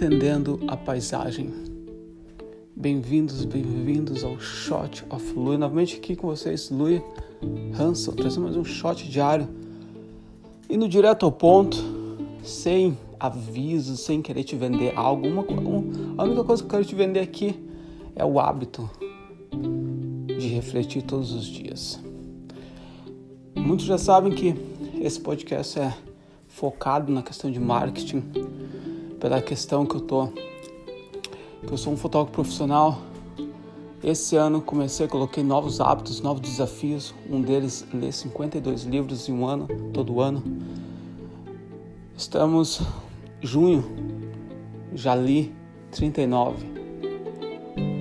Entendendo 0.00 0.60
a 0.68 0.76
paisagem. 0.76 1.52
Bem-vindos, 2.76 3.44
bem-vindos 3.44 4.22
ao 4.22 4.38
Shot 4.38 5.04
of 5.10 5.32
Lui. 5.32 5.56
Novamente 5.56 5.96
aqui 5.96 6.14
com 6.14 6.28
vocês, 6.28 6.70
Lui 6.70 7.02
Hansel, 7.76 8.14
trazendo 8.14 8.44
mais 8.44 8.56
um 8.56 8.62
shot 8.64 9.10
diário. 9.10 9.48
Indo 10.70 10.88
direto 10.88 11.26
ao 11.26 11.32
ponto, 11.32 11.76
sem 12.44 12.96
aviso, 13.18 13.96
sem 13.96 14.22
querer 14.22 14.44
te 14.44 14.54
vender 14.54 14.92
algo. 14.94 15.26
Uma, 15.26 15.44
a 16.16 16.22
única 16.22 16.44
coisa 16.44 16.62
que 16.62 16.68
eu 16.68 16.70
quero 16.70 16.84
te 16.84 16.94
vender 16.94 17.18
aqui 17.18 17.58
é 18.14 18.24
o 18.24 18.38
hábito 18.38 18.88
de 20.38 20.46
refletir 20.46 21.02
todos 21.02 21.32
os 21.32 21.44
dias. 21.44 21.98
Muitos 23.52 23.84
já 23.84 23.98
sabem 23.98 24.32
que 24.32 24.54
esse 25.00 25.18
podcast 25.18 25.80
é 25.80 25.92
focado 26.46 27.12
na 27.12 27.20
questão 27.20 27.50
de 27.50 27.58
marketing, 27.58 28.22
pela 29.20 29.42
questão 29.42 29.84
que 29.84 29.96
eu 29.96 30.00
tô 30.00 30.28
que 31.66 31.72
eu 31.72 31.76
sou 31.76 31.92
um 31.92 31.96
fotógrafo 31.96 32.32
profissional. 32.32 32.98
Esse 34.02 34.36
ano 34.36 34.62
comecei, 34.62 35.08
coloquei 35.08 35.42
novos 35.42 35.80
hábitos, 35.80 36.20
novos 36.20 36.40
desafios. 36.40 37.12
Um 37.28 37.42
deles 37.42 37.84
ler 37.92 38.12
52 38.12 38.84
livros 38.84 39.28
em 39.28 39.32
um 39.32 39.46
ano, 39.46 39.66
todo 39.92 40.20
ano. 40.20 40.42
Estamos 42.16 42.80
junho, 43.40 43.84
já 44.94 45.14
li 45.14 45.52
39. 45.90 46.64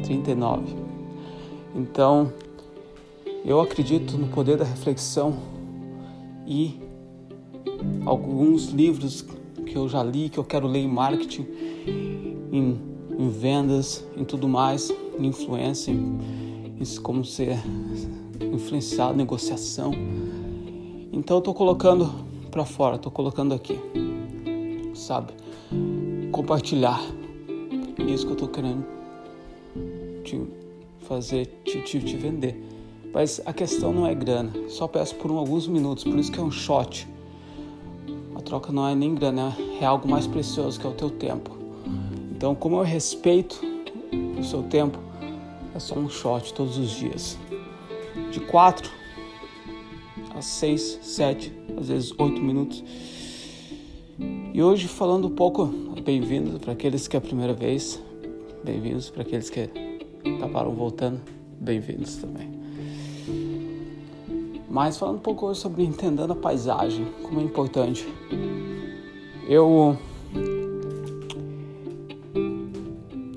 39. 0.03 0.75
Então, 1.75 2.31
eu 3.43 3.59
acredito 3.59 4.17
no 4.17 4.27
poder 4.27 4.57
da 4.57 4.65
reflexão 4.65 5.37
e 6.45 6.79
alguns 8.05 8.67
livros 8.67 9.25
que 9.77 9.79
eu 9.79 9.87
já 9.87 10.01
li, 10.01 10.27
que 10.27 10.39
eu 10.39 10.43
quero 10.43 10.65
ler 10.65 10.79
em 10.79 10.87
marketing, 10.87 11.45
em, 12.51 12.79
em 13.15 13.29
vendas, 13.29 14.03
em 14.17 14.25
tudo 14.25 14.47
mais, 14.47 14.91
em 15.19 15.27
influência, 15.27 15.91
em, 15.91 16.17
em 16.79 17.01
como 17.03 17.23
ser 17.23 17.59
influenciado, 18.41 19.15
negociação. 19.15 19.91
Então 21.13 21.37
eu 21.37 21.41
tô 21.41 21.53
colocando 21.53 22.11
para 22.49 22.65
fora, 22.65 22.97
tô 22.97 23.11
colocando 23.11 23.53
aqui, 23.53 23.79
sabe? 24.95 25.33
Compartilhar. 26.31 26.99
Isso 27.99 28.25
que 28.25 28.31
eu 28.31 28.37
tô 28.37 28.47
querendo 28.47 28.83
te 30.23 30.41
fazer, 31.01 31.45
te, 31.63 31.83
te, 31.83 31.99
te 31.99 32.17
vender. 32.17 32.59
Mas 33.13 33.39
a 33.45 33.53
questão 33.53 33.93
não 33.93 34.07
é 34.07 34.15
grana, 34.15 34.51
só 34.69 34.87
peço 34.87 35.13
por 35.15 35.29
um, 35.31 35.37
alguns 35.37 35.67
minutos, 35.67 36.03
por 36.03 36.17
isso 36.17 36.31
que 36.31 36.39
é 36.39 36.43
um 36.43 36.51
shot 36.51 37.07
troca 38.47 38.71
não 38.71 38.87
é 38.87 38.95
nem 38.95 39.13
grana, 39.13 39.53
é 39.79 39.85
algo 39.85 40.07
mais 40.07 40.25
precioso 40.25 40.79
que 40.79 40.87
é 40.87 40.89
o 40.89 40.93
teu 40.93 41.09
tempo. 41.09 41.57
Então, 42.31 42.55
como 42.55 42.77
eu 42.77 42.83
respeito 42.83 43.61
o 44.39 44.43
seu 44.43 44.63
tempo, 44.63 44.97
é 45.75 45.79
só 45.79 45.95
um 45.95 46.09
shot 46.09 46.53
todos 46.53 46.77
os 46.77 46.91
dias. 46.91 47.37
De 48.31 48.39
4 48.39 48.89
a 50.33 50.41
6, 50.41 50.99
7, 51.01 51.53
às 51.77 51.89
vezes 51.89 52.13
8 52.17 52.41
minutos. 52.41 52.83
E 54.53 54.63
hoje 54.63 54.87
falando 54.87 55.27
um 55.27 55.35
pouco, 55.35 55.65
bem-vindos 56.03 56.57
para 56.59 56.71
aqueles 56.71 57.07
que 57.07 57.17
é 57.17 57.19
a 57.19 57.21
primeira 57.21 57.53
vez, 57.53 58.01
bem-vindos 58.63 59.09
para 59.09 59.23
aqueles 59.23 59.49
que 59.49 59.69
acabaram 60.37 60.71
voltando, 60.71 61.19
bem-vindos 61.59 62.15
também. 62.15 62.56
Mas 64.77 64.95
falando 64.95 65.15
um 65.15 65.21
pouco 65.21 65.47
hoje 65.47 65.59
sobre 65.59 65.83
entendendo 65.83 66.33
a 66.33 66.35
paisagem, 66.35 67.07
como 67.23 67.39
é 67.39 67.43
importante. 67.43 68.07
Eu 69.49 69.97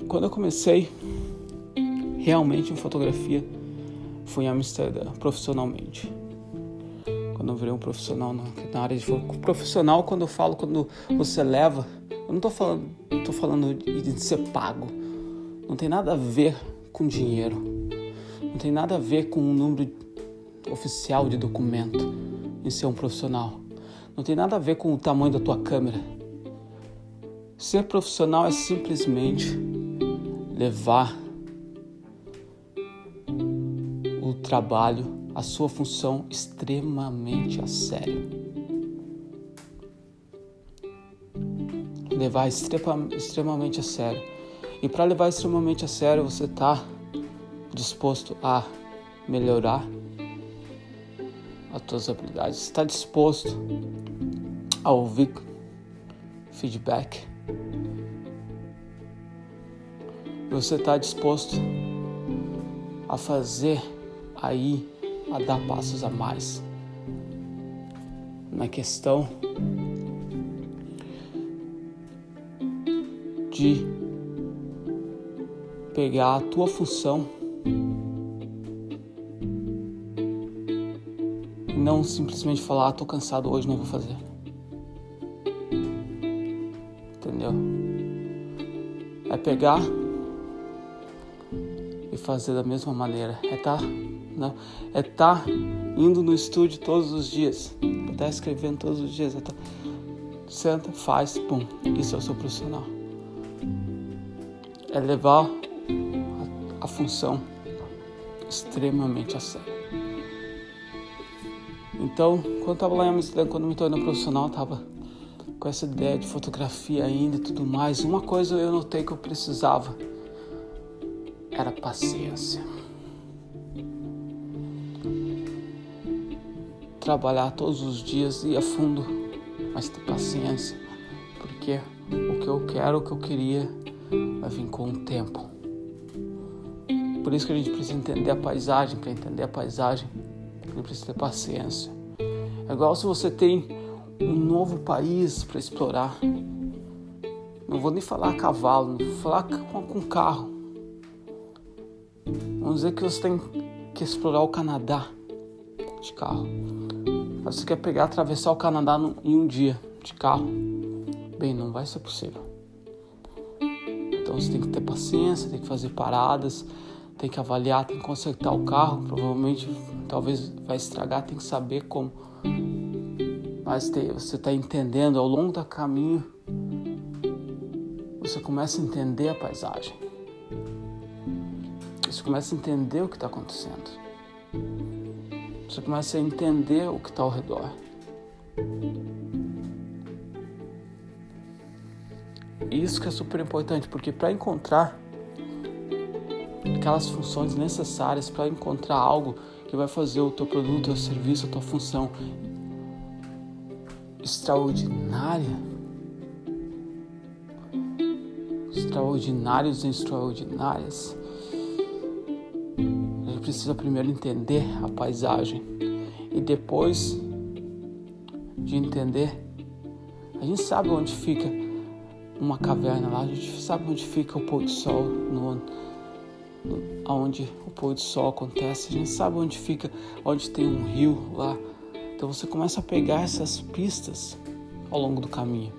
quando 0.07 0.25
eu 0.25 0.29
comecei 0.29 0.87
realmente 2.19 2.71
em 2.71 2.75
fotografia 2.75 3.43
foi 4.23 4.43
em 4.43 4.49
Amsterdã, 4.49 5.05
profissionalmente. 5.13 6.13
Quando 7.35 7.49
eu 7.49 7.55
virei 7.55 7.73
um 7.73 7.79
profissional 7.79 8.35
na, 8.35 8.79
área 8.79 8.95
de 8.95 9.03
profissional, 9.41 10.03
quando 10.03 10.21
eu 10.21 10.27
falo 10.27 10.55
quando 10.55 10.87
você 11.09 11.41
leva, 11.41 11.87
eu 12.11 12.27
não 12.27 12.35
estou 12.35 12.51
falando, 12.51 12.83
tô 13.25 13.31
falando 13.31 13.73
de 13.73 14.21
ser 14.21 14.37
pago. 14.49 14.85
Não 15.67 15.75
tem 15.75 15.89
nada 15.89 16.11
a 16.11 16.15
ver 16.15 16.55
com 16.93 17.07
dinheiro. 17.07 17.55
Não 18.43 18.59
tem 18.59 18.71
nada 18.71 18.97
a 18.97 18.99
ver 18.99 19.29
com 19.29 19.39
o 19.39 19.53
número 19.55 19.91
oficial 20.69 21.27
de 21.27 21.37
documento 21.37 22.13
em 22.63 22.69
ser 22.69 22.85
um 22.85 22.93
profissional. 22.93 23.59
Não 24.15 24.23
tem 24.23 24.35
nada 24.35 24.55
a 24.55 24.59
ver 24.59 24.75
com 24.75 24.93
o 24.93 24.97
tamanho 24.97 25.31
da 25.31 25.39
tua 25.39 25.57
câmera. 25.59 25.99
Ser 27.57 27.83
profissional 27.83 28.45
é 28.45 28.51
simplesmente 28.51 29.57
levar 30.53 31.15
o 34.21 34.33
trabalho, 34.33 35.05
a 35.33 35.41
sua 35.41 35.69
função 35.69 36.25
extremamente 36.29 37.61
a 37.61 37.67
sério. 37.67 38.29
Levar 42.09 42.47
extremamente 42.47 43.79
a 43.79 43.83
sério. 43.83 44.21
E 44.81 44.89
para 44.89 45.05
levar 45.05 45.29
extremamente 45.29 45.85
a 45.85 45.87
sério, 45.87 46.23
você 46.23 46.45
está 46.45 46.83
disposto 47.73 48.35
a 48.43 48.63
melhorar 49.27 49.87
as 51.73 51.81
tuas 51.83 52.09
habilidades, 52.09 52.61
está 52.61 52.83
disposto 52.83 53.49
a 54.83 54.91
ouvir 54.91 55.31
feedback, 56.51 57.25
você 60.49 60.75
está 60.75 60.97
disposto 60.97 61.55
a 63.07 63.17
fazer 63.17 63.81
aí, 64.35 64.87
a 65.31 65.39
dar 65.39 65.59
passos 65.67 66.03
a 66.03 66.09
mais 66.09 66.61
na 68.51 68.67
questão 68.67 69.29
de 73.49 73.85
pegar 75.93 76.37
a 76.37 76.41
tua 76.41 76.67
função 76.67 77.27
não 81.91 82.05
simplesmente 82.05 82.61
falar, 82.61 82.87
ah, 82.87 82.91
tô 82.93 83.05
cansado 83.05 83.51
hoje, 83.51 83.67
não 83.67 83.75
vou 83.75 83.85
fazer. 83.85 84.15
Entendeu? 87.15 87.53
É 89.29 89.35
pegar 89.35 89.79
e 92.09 92.15
fazer 92.15 92.53
da 92.53 92.63
mesma 92.63 92.93
maneira. 92.93 93.37
É 93.43 93.57
tá, 93.57 93.77
né? 93.81 94.53
é 94.93 95.03
tá 95.03 95.43
indo 95.97 96.23
no 96.23 96.33
estúdio 96.33 96.79
todos 96.79 97.11
os 97.11 97.27
dias. 97.27 97.75
É 98.09 98.13
tá 98.13 98.29
escrevendo 98.29 98.77
todos 98.77 99.01
os 99.01 99.11
dias. 99.11 99.35
É 99.35 99.41
tá, 99.41 99.53
senta, 100.47 100.93
faz, 100.93 101.37
pum. 101.37 101.65
Isso 101.99 102.15
é 102.15 102.19
o 102.19 102.21
seu 102.21 102.35
profissional. 102.35 102.85
É 104.93 104.99
levar 104.99 105.45
a, 105.45 106.85
a 106.85 106.87
função 106.87 107.41
extremamente 108.49 109.35
a 109.35 109.41
sério. 109.41 109.80
Então, 112.01 112.41
quando 112.41 112.67
eu 112.67 112.73
estava 112.73 112.95
lá 112.95 113.05
em 113.05 113.09
Amsterdã, 113.09 113.47
quando 113.47 113.67
me 113.67 113.75
tornei 113.75 114.01
profissional, 114.01 114.47
estava 114.47 114.81
com 115.59 115.69
essa 115.69 115.85
ideia 115.85 116.17
de 116.17 116.25
fotografia 116.25 117.05
ainda 117.05 117.37
e 117.37 117.39
tudo 117.39 117.63
mais. 117.63 118.03
Uma 118.03 118.21
coisa 118.21 118.55
eu 118.55 118.71
notei 118.71 119.03
que 119.03 119.11
eu 119.11 119.17
precisava 119.17 119.95
era 121.51 121.71
paciência. 121.71 122.63
Trabalhar 126.99 127.51
todos 127.51 127.83
os 127.83 127.97
dias 127.97 128.43
e 128.43 128.57
a 128.57 128.61
fundo, 128.63 129.05
mas 129.71 129.87
ter 129.87 130.01
paciência, 130.01 130.75
porque 131.39 131.79
o 132.11 132.39
que 132.39 132.47
eu 132.47 132.65
quero, 132.65 132.97
o 132.97 133.01
que 133.01 133.11
eu 133.11 133.17
queria, 133.17 133.69
vai 134.39 134.49
vir 134.49 134.65
com 134.69 134.89
o 134.89 134.97
tempo. 135.05 135.51
Por 137.23 137.31
isso 137.31 137.45
que 137.45 137.53
a 137.53 137.55
gente 137.55 137.69
precisa 137.69 137.93
entender 137.93 138.31
a 138.31 138.35
paisagem, 138.35 138.97
para 138.97 139.11
entender 139.11 139.43
a 139.43 139.47
paisagem 139.47 140.07
ele 140.69 140.81
precisa 140.81 141.07
ter 141.07 141.13
paciência. 141.13 141.91
É 142.67 142.73
igual 142.73 142.95
se 142.95 143.05
você 143.05 143.29
tem 143.29 143.67
um 144.19 144.33
novo 144.33 144.79
país 144.79 145.43
para 145.43 145.59
explorar. 145.59 146.17
Não 147.67 147.79
vou 147.79 147.91
nem 147.91 148.01
falar 148.01 148.35
cavalo, 148.35 148.97
vou 148.97 149.15
falar 149.17 149.43
com 149.43 150.01
carro. 150.01 150.49
Vamos 152.59 152.75
dizer 152.75 152.93
que 152.93 153.03
você 153.03 153.21
tem 153.21 153.41
que 153.93 154.03
explorar 154.03 154.41
o 154.41 154.47
Canadá 154.47 155.07
de 156.01 156.13
carro. 156.13 156.47
Você 157.43 157.65
quer 157.65 157.77
pegar, 157.77 158.05
atravessar 158.05 158.51
o 158.51 158.55
Canadá 158.55 158.99
em 159.23 159.35
um 159.35 159.47
dia 159.47 159.79
de 160.03 160.13
carro. 160.13 160.47
Bem, 161.37 161.53
não 161.53 161.71
vai 161.71 161.85
ser 161.85 161.99
possível. 161.99 162.43
Então 164.31 164.39
você 164.39 164.51
tem 164.51 164.61
que 164.61 164.67
ter 164.67 164.81
paciência, 164.81 165.49
tem 165.49 165.59
que 165.59 165.67
fazer 165.67 165.89
paradas, 165.89 166.65
tem 167.21 167.29
que 167.29 167.39
avaliar, 167.39 167.85
tem 167.85 167.97
que 167.97 168.03
consertar 168.03 168.51
o 168.51 168.65
carro, 168.65 169.03
provavelmente 169.03 169.69
talvez 170.07 170.49
vai 170.65 170.75
estragar, 170.75 171.23
tem 171.23 171.37
que 171.37 171.43
saber 171.43 171.83
como. 171.83 172.11
Mas 173.63 173.91
tem, 173.91 174.11
você 174.11 174.37
está 174.37 174.51
entendendo 174.51 175.19
ao 175.19 175.27
longo 175.27 175.51
do 175.51 175.63
caminho 175.63 176.23
você 178.19 178.39
começa 178.39 178.81
a 178.81 178.85
entender 178.85 179.29
a 179.29 179.35
paisagem. 179.35 179.93
Você 182.05 182.23
começa 182.23 182.55
a 182.55 182.57
entender 182.57 183.01
o 183.01 183.07
que 183.07 183.17
está 183.17 183.27
acontecendo. 183.27 183.91
Você 185.67 185.81
começa 185.81 186.17
a 186.17 186.21
entender 186.21 186.89
o 186.89 186.99
que 186.99 187.09
está 187.09 187.23
ao 187.23 187.29
redor. 187.29 187.71
Isso 192.69 193.01
que 193.01 193.07
é 193.07 193.11
super 193.11 193.39
importante, 193.41 193.87
porque 193.87 194.11
para 194.11 194.31
encontrar 194.31 195.00
aquelas 196.63 197.09
funções 197.09 197.55
necessárias, 197.55 198.29
para 198.29 198.47
encontrar 198.47 198.97
algo 198.97 199.35
que 199.67 199.75
vai 199.75 199.87
fazer 199.87 200.21
o 200.21 200.31
teu 200.31 200.45
produto, 200.45 200.79
o 200.79 200.81
teu 200.83 200.95
serviço, 200.95 201.45
a 201.45 201.49
tua 201.49 201.61
função 201.61 202.11
extraordinária, 204.21 205.57
extraordinários 208.71 209.83
e 209.83 209.89
extraordinárias, 209.89 211.17
a 212.77 213.31
gente 213.31 213.41
precisa 213.41 213.73
primeiro 213.73 214.09
entender 214.09 214.63
a 214.83 214.89
paisagem 214.89 215.63
e 216.31 216.39
depois 216.39 217.19
de 218.57 218.75
entender, 218.75 219.37
a 220.39 220.45
gente 220.45 220.61
sabe 220.61 220.89
onde 220.89 221.13
fica 221.13 221.49
uma 222.39 222.57
caverna 222.57 223.09
lá, 223.09 223.21
a 223.21 223.27
gente 223.27 223.61
sabe 223.61 223.89
onde 223.89 224.05
fica 224.05 224.37
o 224.37 224.41
pôr 224.45 224.63
do 224.63 224.69
sol, 224.69 225.03
no, 225.03 225.61
no, 226.63 226.81
onde 227.07 227.43
o 227.65 227.71
pôr 227.71 227.93
do 227.93 227.99
sol 227.99 228.29
acontece, 228.29 228.89
a 228.89 228.91
gente 228.91 229.09
sabe 229.09 229.37
onde 229.37 229.57
fica, 229.57 229.91
onde 230.23 230.49
tem 230.49 230.67
um 230.67 230.85
rio 230.85 231.31
lá. 231.33 231.57
Então 232.15 232.31
você 232.31 232.45
começa 232.45 232.79
a 232.79 232.83
pegar 232.83 233.21
essas 233.21 233.59
pistas 233.61 234.37
ao 234.89 234.99
longo 234.99 235.21
do 235.21 235.27
caminho. 235.27 235.73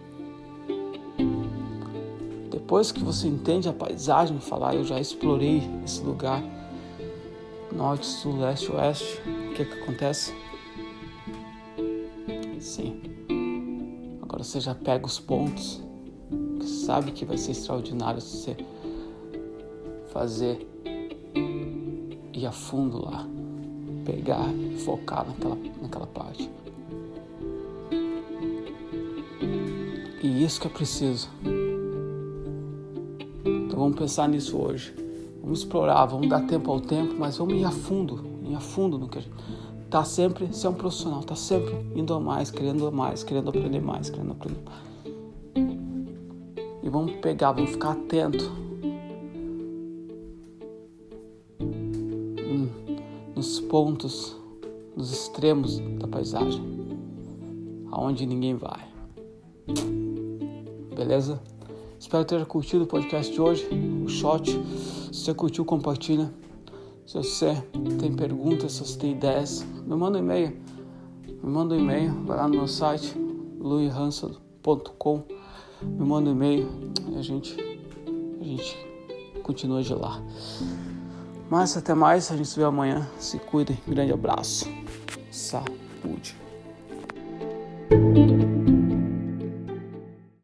Depois 2.50 2.92
que 2.92 3.02
você 3.02 3.28
entende 3.28 3.68
a 3.68 3.72
paisagem, 3.72 4.38
falar, 4.38 4.74
eu 4.74 4.84
já 4.84 5.00
explorei 5.00 5.62
esse 5.84 6.02
lugar, 6.02 6.42
norte, 7.70 8.06
sul, 8.06 8.38
leste, 8.38 8.70
oeste, 8.72 9.20
o 9.50 9.54
que, 9.54 9.62
é 9.62 9.64
que 9.64 9.82
acontece? 9.82 10.34
Sim. 12.60 13.00
Agora 14.22 14.42
você 14.42 14.60
já 14.60 14.74
pega 14.74 15.06
os 15.06 15.18
pontos 15.18 15.82
sabe 16.82 17.12
que 17.12 17.24
vai 17.24 17.38
ser 17.38 17.52
extraordinário 17.52 18.20
se 18.20 18.36
você 18.36 18.56
fazer 20.12 20.66
ir 22.32 22.46
a 22.46 22.52
fundo 22.52 23.04
lá, 23.04 23.26
pegar, 24.04 24.48
focar 24.84 25.26
naquela, 25.26 25.56
naquela 25.80 26.06
parte. 26.06 26.50
E 30.22 30.44
isso 30.44 30.60
que 30.60 30.66
é 30.66 30.70
preciso. 30.70 31.28
Então 33.44 33.78
vamos 33.78 33.96
pensar 33.96 34.28
nisso 34.28 34.56
hoje. 34.56 34.94
Vamos 35.42 35.60
explorar, 35.60 36.04
vamos 36.06 36.28
dar 36.28 36.46
tempo 36.46 36.70
ao 36.70 36.80
tempo, 36.80 37.14
mas 37.18 37.36
vamos 37.36 37.54
ir 37.54 37.64
a 37.64 37.70
fundo, 37.70 38.24
ir 38.44 38.54
a 38.54 38.60
fundo 38.60 38.98
no 38.98 39.08
que 39.08 39.18
a 39.18 39.20
gente 39.20 39.34
tá 39.90 40.04
sempre, 40.04 40.52
ser 40.54 40.68
um 40.68 40.74
profissional, 40.74 41.22
tá 41.22 41.34
sempre 41.34 41.74
indo 41.94 42.14
a 42.14 42.20
mais, 42.20 42.50
querendo 42.50 42.86
a 42.86 42.90
mais, 42.90 43.22
querendo 43.22 43.50
aprender 43.50 43.80
mais, 43.80 44.08
querendo 44.08 44.32
aprender 44.32 44.60
mais 44.64 44.92
vamos 46.92 47.12
pegar, 47.16 47.52
vamos 47.52 47.70
ficar 47.70 47.92
atento 47.92 48.61
nos 53.42 53.58
pontos, 53.58 54.36
nos 54.96 55.10
extremos 55.10 55.80
da 55.98 56.06
paisagem, 56.06 56.62
aonde 57.90 58.24
ninguém 58.24 58.54
vai. 58.54 58.86
Beleza? 60.94 61.42
Espero 61.98 62.24
ter 62.24 62.46
curtido 62.46 62.84
o 62.84 62.86
podcast 62.86 63.32
de 63.32 63.40
hoje, 63.40 63.68
o 64.04 64.08
shot. 64.08 64.48
Se 65.10 65.24
você 65.24 65.34
curtiu, 65.34 65.64
compartilha. 65.64 66.32
Se 67.04 67.14
você 67.14 67.60
tem 67.98 68.12
perguntas, 68.12 68.74
se 68.74 68.86
você 68.86 68.96
tem 68.96 69.10
ideias, 69.10 69.66
me 69.84 69.96
manda 69.96 70.18
um 70.18 70.22
e-mail. 70.22 70.56
Me 71.26 71.50
manda 71.50 71.74
um 71.74 71.78
e-mail, 71.80 72.12
vai 72.24 72.36
lá 72.36 72.46
no 72.46 72.58
meu 72.58 72.68
site, 72.68 73.18
luihansel.com 73.58 75.24
me 75.82 76.04
manda 76.06 76.30
um 76.30 76.32
e-mail 76.32 76.68
e 77.10 77.18
a 77.18 77.22
gente, 77.22 77.56
a 78.40 78.44
gente 78.44 78.78
continua 79.42 79.82
de 79.82 79.94
lá. 79.94 80.22
Mas 81.52 81.76
até 81.76 81.92
mais, 81.92 82.32
a 82.32 82.36
gente 82.38 82.48
se 82.48 82.58
vê 82.58 82.64
amanhã. 82.64 83.06
Se 83.18 83.38
cuidem. 83.38 83.78
Grande 83.86 84.10
abraço. 84.10 84.66
Saúde. 85.30 86.34